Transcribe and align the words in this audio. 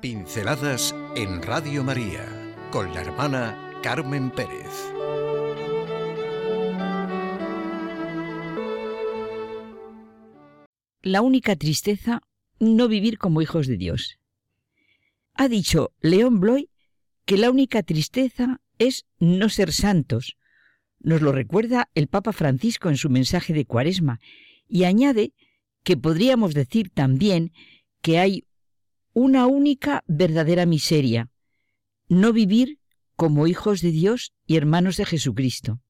Pinceladas 0.00 0.94
en 1.14 1.42
Radio 1.42 1.84
María 1.84 2.26
con 2.70 2.94
la 2.94 3.02
hermana 3.02 3.74
Carmen 3.82 4.30
Pérez. 4.30 4.94
La 11.02 11.20
única 11.20 11.54
tristeza, 11.56 12.22
no 12.58 12.88
vivir 12.88 13.18
como 13.18 13.42
hijos 13.42 13.66
de 13.66 13.76
Dios. 13.76 14.18
Ha 15.34 15.48
dicho 15.48 15.92
León 16.00 16.40
Bloy 16.40 16.70
que 17.26 17.36
la 17.36 17.50
única 17.50 17.82
tristeza 17.82 18.62
es 18.78 19.04
no 19.18 19.50
ser 19.50 19.70
santos. 19.70 20.38
Nos 20.98 21.20
lo 21.20 21.32
recuerda 21.32 21.90
el 21.94 22.08
Papa 22.08 22.32
Francisco 22.32 22.88
en 22.88 22.96
su 22.96 23.10
mensaje 23.10 23.52
de 23.52 23.66
Cuaresma 23.66 24.18
y 24.66 24.84
añade 24.84 25.34
que 25.84 25.98
podríamos 25.98 26.54
decir 26.54 26.88
también 26.88 27.52
que 28.00 28.18
hay 28.18 28.46
una 29.12 29.46
única 29.46 30.04
verdadera 30.06 30.66
miseria, 30.66 31.30
no 32.08 32.32
vivir 32.32 32.78
como 33.16 33.46
hijos 33.46 33.80
de 33.80 33.90
Dios 33.90 34.32
y 34.46 34.56
hermanos 34.56 34.96
de 34.96 35.06
Jesucristo. 35.06 35.80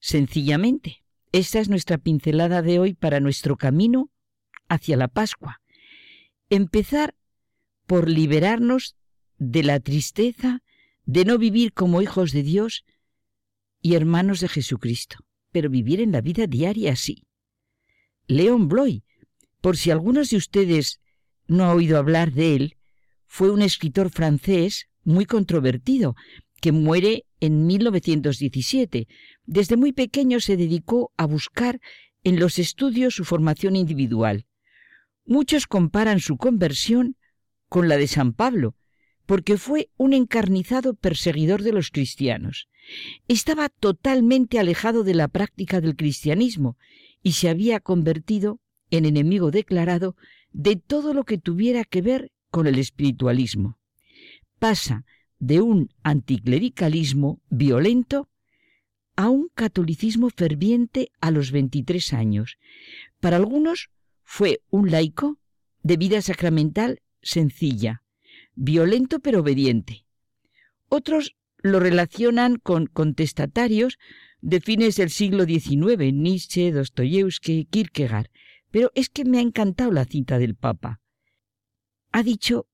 Sencillamente, 0.00 1.04
esta 1.30 1.60
es 1.60 1.68
nuestra 1.68 1.98
pincelada 1.98 2.62
de 2.62 2.78
hoy 2.78 2.94
para 2.94 3.20
nuestro 3.20 3.56
camino 3.56 4.10
hacia 4.68 4.96
la 4.96 5.08
Pascua. 5.08 5.60
Empezar 6.50 7.14
por 7.86 8.08
liberarnos 8.08 8.96
de 9.38 9.62
la 9.62 9.80
tristeza 9.80 10.62
de 11.04 11.24
no 11.24 11.38
vivir 11.38 11.72
como 11.72 12.02
hijos 12.02 12.32
de 12.32 12.42
Dios 12.42 12.84
y 13.80 13.94
hermanos 13.94 14.40
de 14.40 14.48
Jesucristo, 14.48 15.18
pero 15.50 15.68
vivir 15.68 16.00
en 16.00 16.12
la 16.12 16.20
vida 16.20 16.46
diaria 16.46 16.92
así. 16.92 17.24
León 18.26 18.68
Bloy, 18.68 19.04
por 19.60 19.76
si 19.76 19.90
algunos 19.90 20.30
de 20.30 20.36
ustedes 20.36 21.01
no 21.52 21.64
ha 21.64 21.74
oído 21.74 21.98
hablar 21.98 22.32
de 22.32 22.56
él, 22.56 22.76
fue 23.26 23.50
un 23.50 23.62
escritor 23.62 24.10
francés 24.10 24.88
muy 25.04 25.24
controvertido, 25.24 26.14
que 26.60 26.72
muere 26.72 27.24
en 27.40 27.66
1917. 27.66 29.08
Desde 29.44 29.76
muy 29.76 29.92
pequeño 29.92 30.40
se 30.40 30.56
dedicó 30.56 31.12
a 31.16 31.26
buscar 31.26 31.80
en 32.24 32.38
los 32.38 32.58
estudios 32.58 33.14
su 33.14 33.24
formación 33.24 33.74
individual. 33.74 34.46
Muchos 35.24 35.66
comparan 35.66 36.20
su 36.20 36.36
conversión 36.36 37.16
con 37.68 37.88
la 37.88 37.96
de 37.96 38.06
San 38.06 38.32
Pablo, 38.32 38.76
porque 39.26 39.56
fue 39.56 39.90
un 39.96 40.12
encarnizado 40.12 40.94
perseguidor 40.94 41.62
de 41.62 41.72
los 41.72 41.90
cristianos. 41.90 42.68
Estaba 43.28 43.68
totalmente 43.68 44.58
alejado 44.58 45.04
de 45.04 45.14
la 45.14 45.28
práctica 45.28 45.80
del 45.80 45.96
cristianismo 45.96 46.76
y 47.22 47.32
se 47.32 47.48
había 47.48 47.80
convertido 47.80 48.60
en 48.90 49.06
enemigo 49.06 49.50
declarado 49.50 50.16
de 50.52 50.76
todo 50.76 51.14
lo 51.14 51.24
que 51.24 51.38
tuviera 51.38 51.84
que 51.84 52.02
ver 52.02 52.32
con 52.50 52.66
el 52.66 52.78
espiritualismo. 52.78 53.78
Pasa 54.58 55.04
de 55.38 55.60
un 55.60 55.90
anticlericalismo 56.02 57.40
violento 57.50 58.28
a 59.16 59.28
un 59.28 59.48
catolicismo 59.54 60.30
ferviente 60.30 61.10
a 61.20 61.30
los 61.30 61.50
23 61.50 62.12
años. 62.12 62.58
Para 63.20 63.36
algunos 63.36 63.90
fue 64.22 64.60
un 64.70 64.90
laico 64.90 65.38
de 65.82 65.96
vida 65.96 66.22
sacramental 66.22 67.00
sencilla, 67.22 68.02
violento 68.54 69.20
pero 69.20 69.40
obediente. 69.40 70.06
Otros 70.88 71.34
lo 71.58 71.80
relacionan 71.80 72.56
con 72.56 72.86
contestatarios 72.86 73.98
de 74.40 74.60
fines 74.60 74.96
del 74.96 75.10
siglo 75.10 75.44
XIX, 75.44 76.12
Nietzsche, 76.12 76.72
Dostoyevsky, 76.72 77.66
Kierkegaard, 77.66 78.28
pero 78.72 78.90
es 78.94 79.08
que 79.08 79.24
me 79.24 79.38
ha 79.38 79.42
encantado 79.42 79.92
la 79.92 80.06
cita 80.06 80.38
del 80.38 80.56
Papa. 80.56 81.00
Ha 82.10 82.22
dicho 82.24 82.66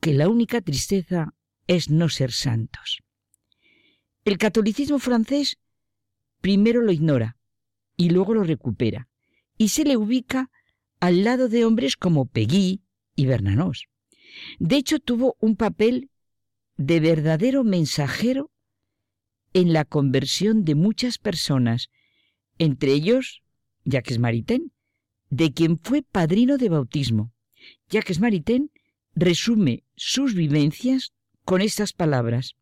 que 0.00 0.12
la 0.12 0.28
única 0.28 0.60
tristeza 0.60 1.34
es 1.66 1.90
no 1.90 2.08
ser 2.08 2.30
santos. 2.30 3.02
El 4.24 4.38
catolicismo 4.38 4.98
francés 4.98 5.58
primero 6.40 6.82
lo 6.82 6.92
ignora 6.92 7.38
y 7.96 8.10
luego 8.10 8.34
lo 8.34 8.44
recupera 8.44 9.08
y 9.56 9.68
se 9.68 9.84
le 9.84 9.96
ubica 9.96 10.50
al 11.00 11.24
lado 11.24 11.48
de 11.48 11.64
hombres 11.64 11.96
como 11.96 12.26
Peguy 12.26 12.82
y 13.14 13.26
Bernanos. 13.26 13.86
De 14.58 14.76
hecho, 14.76 14.98
tuvo 14.98 15.36
un 15.40 15.56
papel 15.56 16.10
de 16.76 17.00
verdadero 17.00 17.64
mensajero 17.64 18.50
en 19.54 19.72
la 19.72 19.86
conversión 19.86 20.64
de 20.64 20.74
muchas 20.74 21.16
personas, 21.16 21.88
entre 22.58 22.92
ellos 22.92 23.42
Jacques 23.84 24.18
Maritain, 24.18 24.72
de 25.30 25.52
quien 25.52 25.78
fue 25.82 26.02
padrino 26.02 26.58
de 26.58 26.68
bautismo. 26.68 27.32
Jacques 27.88 28.20
Maritain 28.20 28.70
resume 29.14 29.84
sus 29.96 30.34
vivencias 30.34 31.12
con 31.44 31.60
estas 31.60 31.92
palabras. 31.92 32.56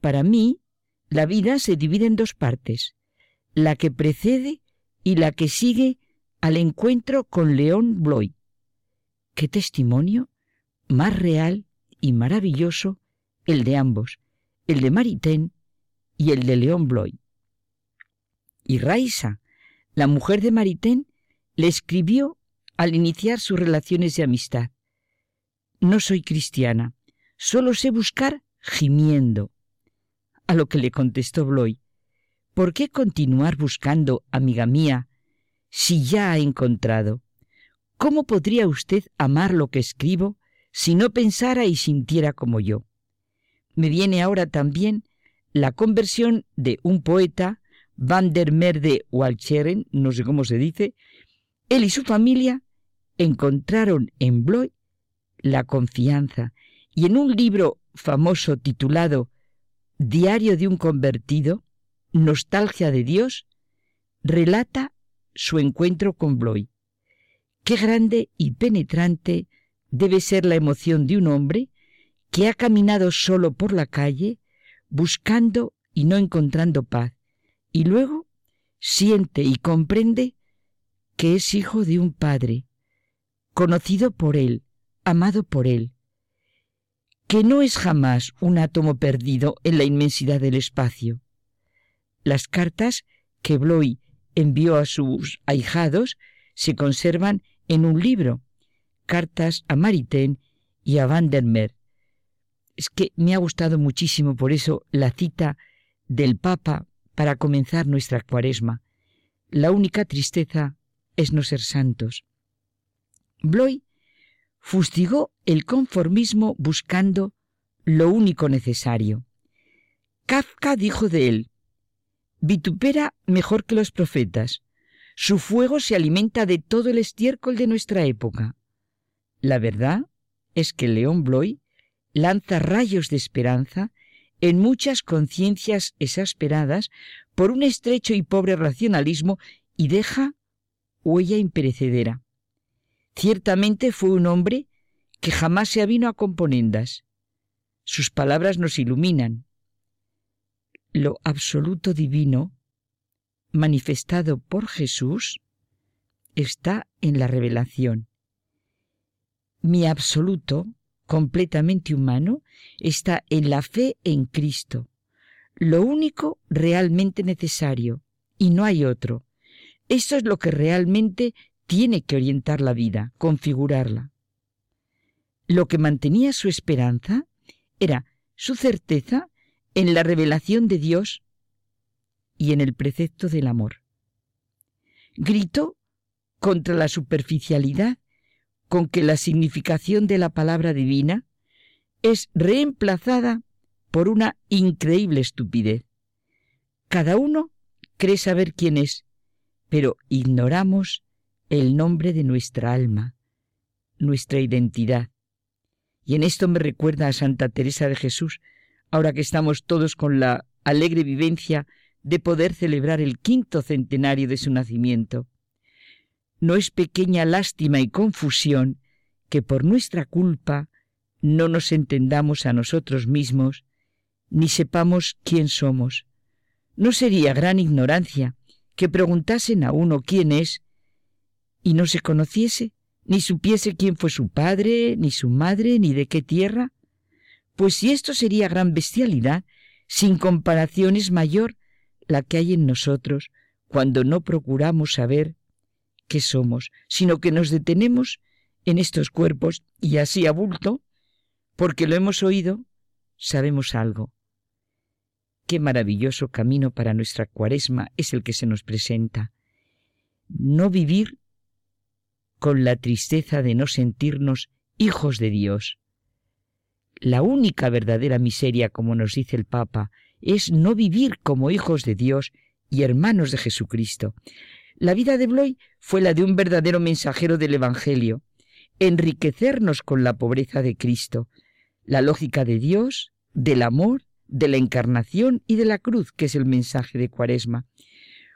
Para 0.00 0.22
mí, 0.22 0.60
la 1.08 1.26
vida 1.26 1.58
se 1.58 1.76
divide 1.76 2.06
en 2.06 2.16
dos 2.16 2.34
partes, 2.34 2.94
la 3.54 3.76
que 3.76 3.90
precede 3.90 4.62
y 5.04 5.16
la 5.16 5.32
que 5.32 5.48
sigue 5.48 5.98
al 6.40 6.56
encuentro 6.56 7.24
con 7.24 7.56
León 7.56 8.02
Bloy. 8.02 8.34
Qué 9.34 9.48
testimonio 9.48 10.28
más 10.88 11.16
real 11.18 11.66
y 12.00 12.12
maravilloso 12.12 12.98
el 13.44 13.64
de 13.64 13.76
ambos, 13.76 14.18
el 14.66 14.80
de 14.80 14.90
Maritain 14.90 15.52
y 16.16 16.32
el 16.32 16.44
de 16.44 16.56
León 16.56 16.88
Bloy. 16.88 17.18
Y 18.64 18.78
Raisa, 18.78 19.40
la 19.94 20.06
mujer 20.06 20.40
de 20.40 20.50
Maritain, 20.50 21.06
le 21.54 21.68
escribió 21.68 22.38
al 22.76 22.94
iniciar 22.94 23.40
sus 23.40 23.58
relaciones 23.58 24.16
de 24.16 24.24
amistad. 24.24 24.70
No 25.80 26.00
soy 26.00 26.22
cristiana, 26.22 26.94
solo 27.36 27.74
sé 27.74 27.90
buscar 27.90 28.42
gimiendo. 28.60 29.50
A 30.46 30.54
lo 30.54 30.66
que 30.66 30.78
le 30.78 30.90
contestó 30.90 31.44
Bloy, 31.44 31.80
¿por 32.54 32.72
qué 32.72 32.88
continuar 32.88 33.56
buscando, 33.56 34.24
amiga 34.30 34.66
mía, 34.66 35.08
si 35.70 36.04
ya 36.04 36.32
ha 36.32 36.38
encontrado? 36.38 37.22
¿Cómo 37.96 38.24
podría 38.24 38.66
usted 38.66 39.04
amar 39.18 39.54
lo 39.54 39.68
que 39.68 39.78
escribo 39.78 40.38
si 40.72 40.94
no 40.94 41.10
pensara 41.10 41.64
y 41.64 41.76
sintiera 41.76 42.32
como 42.32 42.60
yo? 42.60 42.84
Me 43.74 43.88
viene 43.88 44.22
ahora 44.22 44.46
también 44.46 45.04
la 45.52 45.72
conversión 45.72 46.46
de 46.56 46.78
un 46.82 47.02
poeta, 47.02 47.60
Van 47.96 48.32
der 48.32 48.52
Merde 48.52 49.04
Walcheren, 49.10 49.86
no 49.92 50.12
sé 50.12 50.24
cómo 50.24 50.44
se 50.44 50.58
dice, 50.58 50.94
él 51.72 51.84
y 51.84 51.90
su 51.90 52.02
familia 52.02 52.62
encontraron 53.16 54.12
en 54.18 54.44
Bloy 54.44 54.72
la 55.38 55.64
confianza 55.64 56.52
y 56.94 57.06
en 57.06 57.16
un 57.16 57.32
libro 57.32 57.78
famoso 57.94 58.58
titulado 58.58 59.30
Diario 59.96 60.56
de 60.58 60.68
un 60.68 60.76
convertido, 60.76 61.64
Nostalgia 62.12 62.90
de 62.90 63.04
Dios, 63.04 63.46
relata 64.22 64.92
su 65.34 65.58
encuentro 65.58 66.12
con 66.12 66.38
Bloy. 66.38 66.68
Qué 67.64 67.76
grande 67.76 68.28
y 68.36 68.52
penetrante 68.52 69.48
debe 69.90 70.20
ser 70.20 70.44
la 70.44 70.56
emoción 70.56 71.06
de 71.06 71.16
un 71.16 71.26
hombre 71.28 71.70
que 72.30 72.48
ha 72.48 72.54
caminado 72.54 73.10
solo 73.12 73.52
por 73.52 73.72
la 73.72 73.86
calle 73.86 74.38
buscando 74.88 75.72
y 75.94 76.04
no 76.04 76.16
encontrando 76.16 76.82
paz, 76.82 77.12
y 77.72 77.84
luego 77.84 78.26
siente 78.78 79.42
y 79.42 79.56
comprende 79.56 80.34
que 81.16 81.36
es 81.36 81.54
hijo 81.54 81.84
de 81.84 81.98
un 81.98 82.12
Padre, 82.12 82.66
conocido 83.54 84.10
por 84.10 84.36
Él, 84.36 84.62
amado 85.04 85.42
por 85.42 85.66
Él, 85.66 85.92
que 87.26 87.44
no 87.44 87.62
es 87.62 87.76
jamás 87.76 88.32
un 88.40 88.58
átomo 88.58 88.96
perdido 88.96 89.56
en 89.64 89.78
la 89.78 89.84
inmensidad 89.84 90.40
del 90.40 90.54
espacio. 90.54 91.20
Las 92.24 92.46
cartas 92.46 93.04
que 93.40 93.58
Bloy 93.58 94.00
envió 94.34 94.76
a 94.76 94.86
sus 94.86 95.40
ahijados 95.46 96.16
se 96.54 96.74
conservan 96.74 97.42
en 97.68 97.84
un 97.84 98.00
libro, 98.00 98.42
Cartas 99.06 99.64
a 99.68 99.76
Maritain 99.76 100.38
y 100.84 100.98
a 100.98 101.06
Vandermeer. 101.06 101.74
Es 102.76 102.88
que 102.88 103.12
me 103.16 103.34
ha 103.34 103.38
gustado 103.38 103.78
muchísimo 103.78 104.36
por 104.36 104.52
eso 104.52 104.84
la 104.90 105.10
cita 105.10 105.56
del 106.08 106.36
Papa 106.36 106.86
para 107.14 107.36
comenzar 107.36 107.86
nuestra 107.86 108.20
cuaresma. 108.20 108.82
La 109.48 109.70
única 109.70 110.04
tristeza 110.04 110.76
es 111.16 111.32
no 111.32 111.42
ser 111.42 111.60
santos. 111.60 112.24
Bloy 113.42 113.82
fustigó 114.58 115.32
el 115.44 115.64
conformismo 115.64 116.54
buscando 116.58 117.32
lo 117.84 118.08
único 118.10 118.48
necesario. 118.48 119.24
Kafka 120.26 120.76
dijo 120.76 121.08
de 121.08 121.28
él, 121.28 121.50
vitupera 122.40 123.14
mejor 123.26 123.64
que 123.64 123.74
los 123.74 123.90
profetas, 123.90 124.62
su 125.16 125.38
fuego 125.38 125.80
se 125.80 125.96
alimenta 125.96 126.46
de 126.46 126.58
todo 126.58 126.90
el 126.90 126.98
estiércol 126.98 127.56
de 127.56 127.66
nuestra 127.66 128.04
época. 128.04 128.56
La 129.40 129.58
verdad 129.58 130.06
es 130.54 130.72
que 130.72 130.88
León 130.88 131.24
Bloy 131.24 131.60
lanza 132.12 132.58
rayos 132.58 133.08
de 133.08 133.16
esperanza 133.16 133.92
en 134.40 134.58
muchas 134.58 135.02
conciencias 135.02 135.94
exasperadas 135.98 136.90
por 137.34 137.50
un 137.50 137.62
estrecho 137.62 138.14
y 138.14 138.22
pobre 138.22 138.56
racionalismo 138.56 139.38
y 139.76 139.88
deja 139.88 140.34
huella 141.04 141.36
imperecedera. 141.36 142.22
Ciertamente 143.14 143.92
fue 143.92 144.10
un 144.10 144.26
hombre 144.26 144.68
que 145.20 145.30
jamás 145.30 145.68
se 145.68 145.82
avino 145.82 146.08
a 146.08 146.14
componendas. 146.14 147.04
Sus 147.84 148.10
palabras 148.10 148.58
nos 148.58 148.78
iluminan. 148.78 149.44
Lo 150.92 151.18
absoluto 151.24 151.94
divino, 151.94 152.52
manifestado 153.50 154.38
por 154.38 154.66
Jesús, 154.66 155.40
está 156.34 156.86
en 157.00 157.18
la 157.18 157.26
revelación. 157.26 158.08
Mi 159.60 159.86
absoluto, 159.86 160.66
completamente 161.06 161.94
humano, 161.94 162.42
está 162.78 163.24
en 163.30 163.50
la 163.50 163.62
fe 163.62 163.96
en 164.02 164.26
Cristo, 164.26 164.88
lo 165.54 165.82
único 165.82 166.40
realmente 166.48 167.22
necesario, 167.22 168.02
y 168.38 168.50
no 168.50 168.64
hay 168.64 168.84
otro. 168.84 169.24
Esto 169.92 170.16
es 170.16 170.24
lo 170.24 170.38
que 170.38 170.50
realmente 170.50 171.34
tiene 171.66 172.00
que 172.00 172.16
orientar 172.16 172.62
la 172.62 172.72
vida, 172.72 173.12
configurarla. 173.18 174.10
Lo 175.46 175.68
que 175.68 175.76
mantenía 175.76 176.32
su 176.32 176.48
esperanza 176.48 177.26
era 177.78 178.06
su 178.34 178.54
certeza 178.54 179.28
en 179.74 179.92
la 179.92 180.02
revelación 180.02 180.66
de 180.66 180.78
Dios 180.78 181.22
y 182.38 182.54
en 182.54 182.62
el 182.62 182.72
precepto 182.72 183.28
del 183.28 183.46
amor. 183.46 183.82
Gritó 185.14 185.76
contra 186.38 186.74
la 186.74 186.88
superficialidad 186.88 187.98
con 188.68 188.88
que 188.88 189.02
la 189.02 189.18
significación 189.18 190.06
de 190.06 190.16
la 190.16 190.30
palabra 190.30 190.72
divina 190.72 191.26
es 192.00 192.30
reemplazada 192.32 193.42
por 193.90 194.08
una 194.08 194.38
increíble 194.48 195.20
estupidez. 195.20 195.84
Cada 196.88 197.18
uno 197.18 197.50
cree 197.98 198.16
saber 198.16 198.54
quién 198.54 198.78
es, 198.78 199.04
pero 199.72 199.96
ignoramos 200.10 201.02
el 201.48 201.78
nombre 201.78 202.12
de 202.12 202.24
nuestra 202.24 202.74
alma, 202.74 203.14
nuestra 203.98 204.38
identidad. 204.38 205.08
Y 206.04 206.14
en 206.14 206.24
esto 206.24 206.46
me 206.46 206.58
recuerda 206.58 207.08
a 207.08 207.14
Santa 207.14 207.48
Teresa 207.48 207.88
de 207.88 207.96
Jesús, 207.96 208.42
ahora 208.90 209.14
que 209.14 209.22
estamos 209.22 209.64
todos 209.64 209.96
con 209.96 210.20
la 210.20 210.44
alegre 210.62 211.04
vivencia 211.04 211.66
de 212.02 212.18
poder 212.18 212.52
celebrar 212.52 213.00
el 213.00 213.18
quinto 213.18 213.62
centenario 213.62 214.28
de 214.28 214.36
su 214.36 214.50
nacimiento. 214.50 215.26
No 216.38 216.56
es 216.56 216.70
pequeña 216.70 217.24
lástima 217.24 217.80
y 217.80 217.88
confusión 217.88 218.78
que 219.30 219.40
por 219.40 219.64
nuestra 219.64 220.04
culpa 220.04 220.68
no 221.22 221.48
nos 221.48 221.72
entendamos 221.72 222.44
a 222.44 222.52
nosotros 222.52 223.06
mismos 223.06 223.64
ni 224.28 224.48
sepamos 224.48 225.16
quién 225.24 225.48
somos. 225.48 226.04
No 226.76 226.92
sería 226.92 227.32
gran 227.32 227.58
ignorancia 227.58 228.36
que 228.74 228.88
preguntasen 228.88 229.64
a 229.64 229.72
uno 229.72 230.00
quién 230.00 230.32
es 230.32 230.62
y 231.62 231.74
no 231.74 231.86
se 231.86 232.00
conociese, 232.00 232.72
ni 233.04 233.20
supiese 233.20 233.76
quién 233.76 233.96
fue 233.96 234.10
su 234.10 234.28
padre, 234.28 234.96
ni 234.96 235.10
su 235.10 235.28
madre, 235.28 235.78
ni 235.78 235.92
de 235.92 236.06
qué 236.06 236.22
tierra. 236.22 236.72
Pues 237.56 237.74
si 237.76 237.92
esto 237.92 238.14
sería 238.14 238.48
gran 238.48 238.74
bestialidad, 238.74 239.44
sin 239.86 240.18
comparación 240.18 240.96
es 240.96 241.10
mayor 241.10 241.56
la 242.08 242.22
que 242.22 242.38
hay 242.38 242.54
en 242.54 242.66
nosotros 242.66 243.28
cuando 243.68 244.04
no 244.04 244.20
procuramos 244.20 244.92
saber 244.92 245.36
qué 246.08 246.20
somos, 246.20 246.70
sino 246.88 247.18
que 247.18 247.32
nos 247.32 247.50
detenemos 247.50 248.20
en 248.64 248.78
estos 248.78 249.10
cuerpos 249.10 249.62
y 249.80 249.96
así 249.96 250.26
a 250.26 250.32
bulto, 250.32 250.82
porque 251.56 251.86
lo 251.86 251.94
hemos 251.94 252.22
oído, 252.22 252.64
sabemos 253.16 253.74
algo. 253.74 254.12
Qué 255.46 255.60
maravilloso 255.60 256.28
camino 256.28 256.70
para 256.70 256.94
nuestra 256.94 257.26
cuaresma 257.26 257.88
es 257.96 258.12
el 258.12 258.22
que 258.22 258.32
se 258.32 258.46
nos 258.46 258.62
presenta. 258.62 259.32
No 260.28 260.70
vivir 260.70 261.18
con 262.38 262.64
la 262.64 262.76
tristeza 262.76 263.42
de 263.42 263.54
no 263.54 263.66
sentirnos 263.66 264.50
hijos 264.78 265.18
de 265.18 265.30
Dios. 265.30 265.78
La 266.96 267.22
única 267.22 267.68
verdadera 267.68 268.18
miseria, 268.18 268.68
como 268.68 268.94
nos 268.94 269.14
dice 269.14 269.36
el 269.36 269.44
Papa, 269.44 269.90
es 270.20 270.50
no 270.50 270.74
vivir 270.74 271.18
como 271.22 271.50
hijos 271.50 271.82
de 271.82 271.94
Dios 271.94 272.32
y 272.70 272.82
hermanos 272.82 273.30
de 273.30 273.38
Jesucristo. 273.38 274.14
La 274.74 274.94
vida 274.94 275.18
de 275.18 275.26
Bloy 275.26 275.58
fue 275.78 276.00
la 276.00 276.14
de 276.14 276.24
un 276.24 276.34
verdadero 276.36 276.80
mensajero 276.80 277.38
del 277.38 277.54
Evangelio, 277.54 278.22
enriquecernos 278.78 279.82
con 279.82 280.02
la 280.02 280.14
pobreza 280.14 280.62
de 280.62 280.76
Cristo, 280.76 281.28
la 281.84 282.02
lógica 282.02 282.44
de 282.44 282.58
Dios, 282.58 283.12
del 283.32 283.62
amor, 283.62 284.02
de 284.32 284.48
la 284.48 284.56
encarnación 284.56 285.42
y 285.46 285.56
de 285.56 285.66
la 285.66 285.78
cruz, 285.78 286.10
que 286.10 286.24
es 286.24 286.34
el 286.34 286.46
mensaje 286.46 286.98
de 286.98 287.10
Cuaresma. 287.10 287.66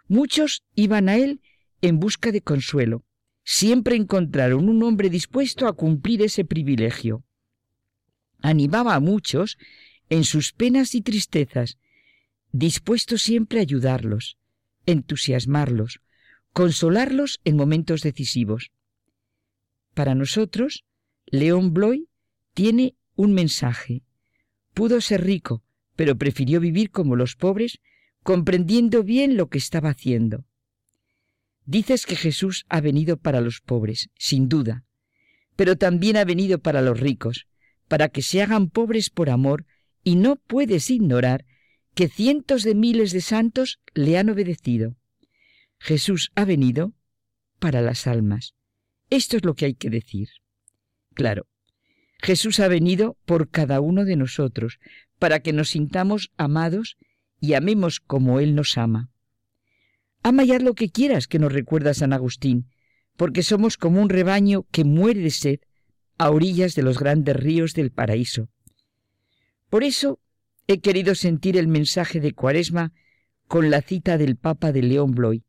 Muchos 0.06 0.62
iban 0.74 1.08
a 1.08 1.16
él 1.16 1.40
en 1.80 1.98
busca 1.98 2.30
de 2.32 2.42
consuelo. 2.42 3.02
Siempre 3.44 3.96
encontraron 3.96 4.68
un 4.68 4.82
hombre 4.82 5.08
dispuesto 5.08 5.66
a 5.66 5.72
cumplir 5.72 6.20
ese 6.20 6.44
privilegio. 6.44 7.24
Animaba 8.42 8.94
a 8.94 9.00
muchos 9.00 9.56
en 10.10 10.24
sus 10.24 10.52
penas 10.52 10.94
y 10.94 11.00
tristezas, 11.00 11.78
dispuesto 12.52 13.16
siempre 13.16 13.58
a 13.58 13.62
ayudarlos, 13.62 14.36
entusiasmarlos, 14.84 16.00
consolarlos 16.52 17.40
en 17.44 17.56
momentos 17.56 18.02
decisivos. 18.02 18.70
Para 19.94 20.14
nosotros, 20.14 20.84
León 21.24 21.72
Bloy 21.72 22.08
tiene 22.52 22.96
un 23.14 23.32
mensaje. 23.32 24.02
Pudo 24.74 25.00
ser 25.00 25.24
rico, 25.24 25.62
pero 25.96 26.16
prefirió 26.16 26.60
vivir 26.60 26.90
como 26.90 27.16
los 27.16 27.34
pobres, 27.34 27.80
comprendiendo 28.22 29.02
bien 29.02 29.36
lo 29.36 29.48
que 29.48 29.58
estaba 29.58 29.90
haciendo. 29.90 30.44
Dices 31.64 32.06
que 32.06 32.16
Jesús 32.16 32.64
ha 32.68 32.80
venido 32.80 33.16
para 33.16 33.40
los 33.40 33.60
pobres, 33.60 34.10
sin 34.16 34.48
duda, 34.48 34.84
pero 35.56 35.76
también 35.76 36.16
ha 36.16 36.24
venido 36.24 36.58
para 36.60 36.82
los 36.82 37.00
ricos, 37.00 37.46
para 37.88 38.08
que 38.08 38.22
se 38.22 38.42
hagan 38.42 38.68
pobres 38.68 39.10
por 39.10 39.30
amor, 39.30 39.64
y 40.04 40.14
no 40.16 40.36
puedes 40.36 40.90
ignorar 40.90 41.44
que 41.94 42.08
cientos 42.08 42.62
de 42.62 42.74
miles 42.74 43.10
de 43.10 43.22
santos 43.22 43.80
le 43.94 44.18
han 44.18 44.28
obedecido. 44.28 44.96
Jesús 45.78 46.30
ha 46.34 46.44
venido 46.44 46.92
para 47.58 47.80
las 47.80 48.06
almas. 48.06 48.54
Esto 49.08 49.36
es 49.36 49.44
lo 49.44 49.54
que 49.54 49.64
hay 49.66 49.74
que 49.74 49.90
decir. 49.90 50.28
Claro, 51.14 51.46
Jesús 52.18 52.60
ha 52.60 52.68
venido 52.68 53.16
por 53.24 53.48
cada 53.50 53.80
uno 53.80 54.04
de 54.04 54.16
nosotros, 54.16 54.78
para 55.18 55.40
que 55.40 55.52
nos 55.52 55.70
sintamos 55.70 56.30
amados 56.36 56.96
y 57.40 57.54
amemos 57.54 58.00
como 58.00 58.40
Él 58.40 58.54
nos 58.54 58.76
ama. 58.78 59.10
Ama 60.22 60.44
ya 60.44 60.58
lo 60.58 60.74
que 60.74 60.90
quieras, 60.90 61.28
que 61.28 61.38
nos 61.38 61.52
recuerda 61.52 61.94
San 61.94 62.12
Agustín, 62.12 62.68
porque 63.16 63.42
somos 63.42 63.76
como 63.76 64.02
un 64.02 64.08
rebaño 64.08 64.66
que 64.70 64.84
muere 64.84 65.20
de 65.20 65.30
sed 65.30 65.60
a 66.18 66.30
orillas 66.30 66.74
de 66.74 66.82
los 66.82 66.98
grandes 66.98 67.36
ríos 67.36 67.74
del 67.74 67.90
paraíso. 67.90 68.48
Por 69.70 69.84
eso 69.84 70.20
he 70.66 70.80
querido 70.80 71.14
sentir 71.14 71.56
el 71.56 71.68
mensaje 71.68 72.20
de 72.20 72.32
Cuaresma 72.32 72.92
con 73.46 73.70
la 73.70 73.82
cita 73.82 74.18
del 74.18 74.36
Papa 74.36 74.72
de 74.72 74.82
León 74.82 75.12
Bloy, 75.12 75.44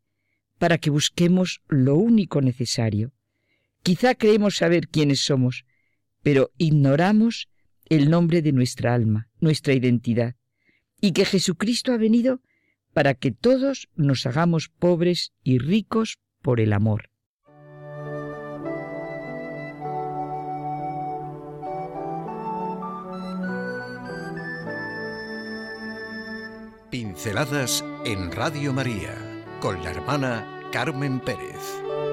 para 0.60 0.78
que 0.78 0.90
busquemos 0.90 1.62
lo 1.68 1.96
único 1.96 2.42
necesario. 2.42 3.14
Quizá 3.84 4.16
creemos 4.16 4.58
saber 4.58 4.90
quiénes 4.90 5.22
somos, 5.22 5.66
pero 6.24 6.52
ignoramos 6.58 7.48
el 7.90 8.10
nombre 8.10 8.42
de 8.42 8.52
nuestra 8.52 8.94
alma, 8.94 9.30
nuestra 9.40 9.74
identidad, 9.74 10.36
y 11.00 11.12
que 11.12 11.26
Jesucristo 11.26 11.92
ha 11.92 11.98
venido 11.98 12.42
para 12.94 13.14
que 13.14 13.32
todos 13.32 13.90
nos 13.96 14.26
hagamos 14.26 14.70
pobres 14.70 15.34
y 15.44 15.60
ricos 15.60 16.18
por 16.42 16.60
el 16.60 16.74
amor. 16.74 17.12
Pinceladas 26.90 27.84
en 28.06 28.32
Radio 28.32 28.74
María 28.74 29.14
con 29.60 29.84
la 29.84 29.92
hermana 29.92 30.70
Carmen 30.72 31.20
Pérez. 31.20 32.07